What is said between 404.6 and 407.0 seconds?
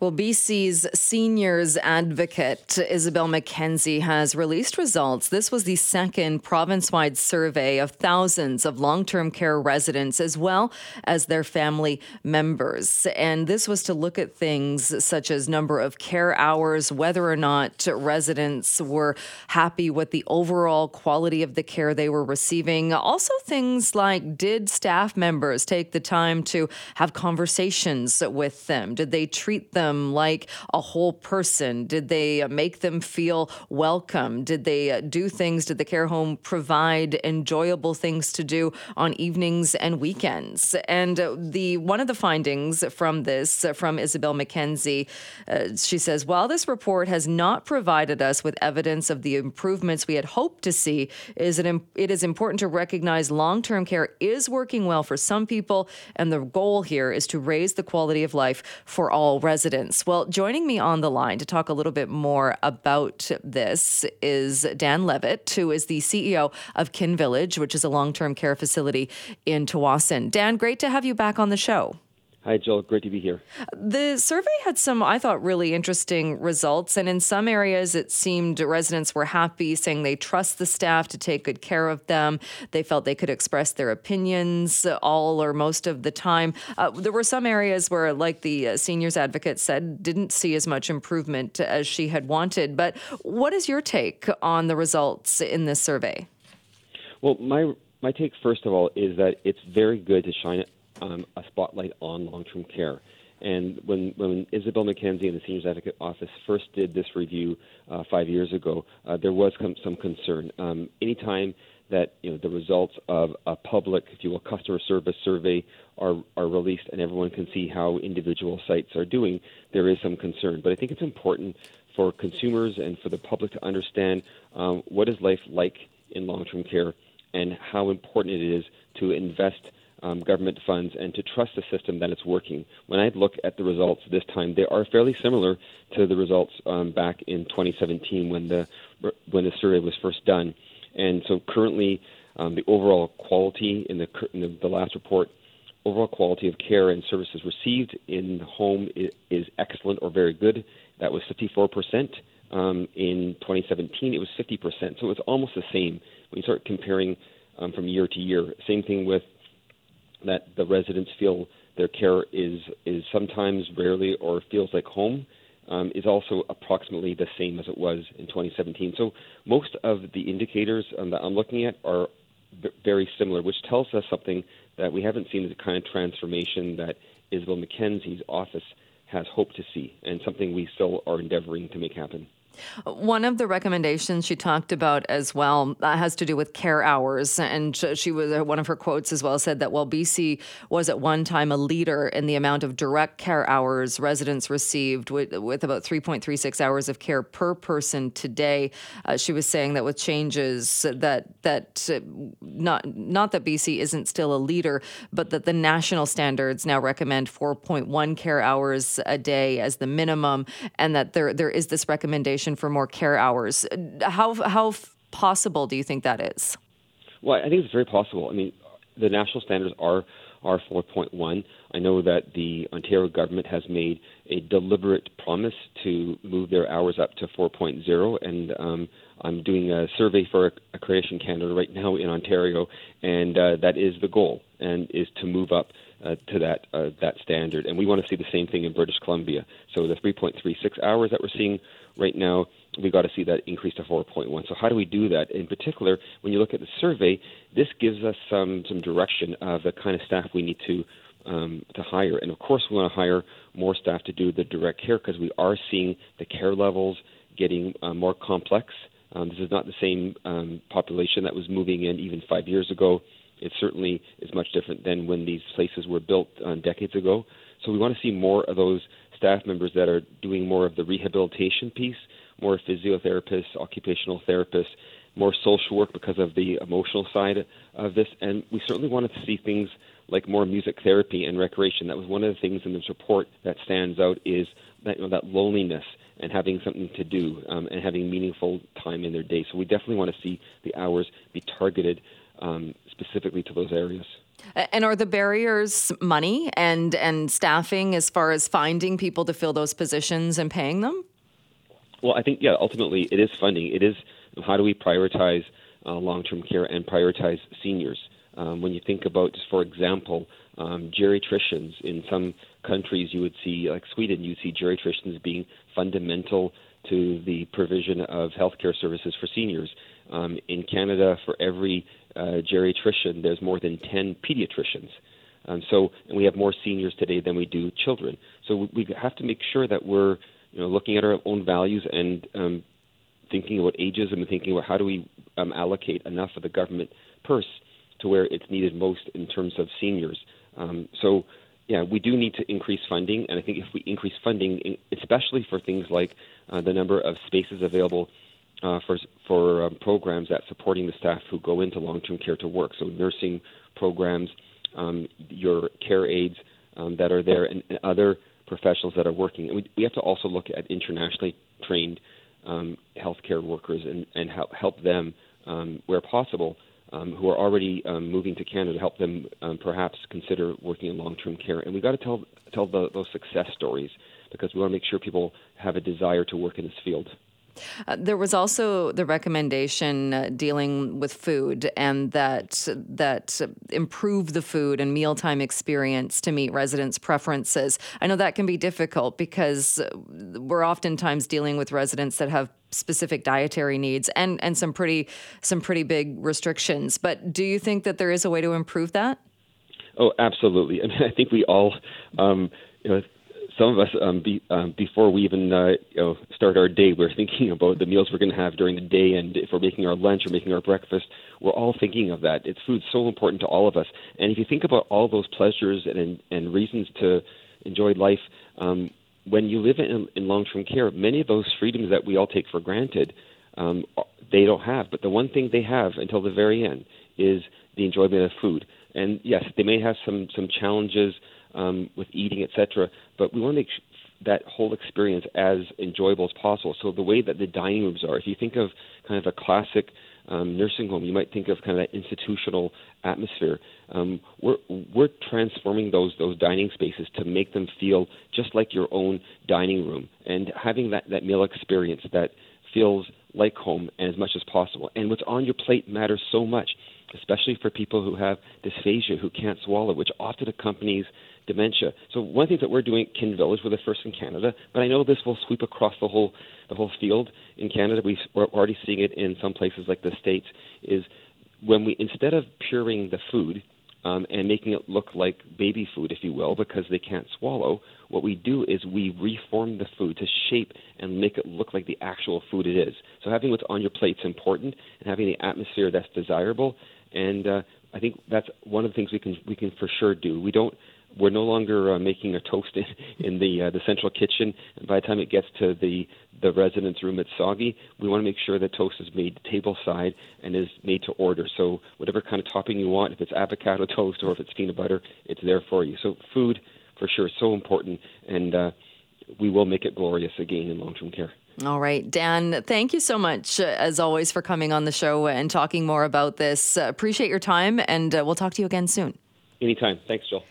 before we even uh, you know, start our day,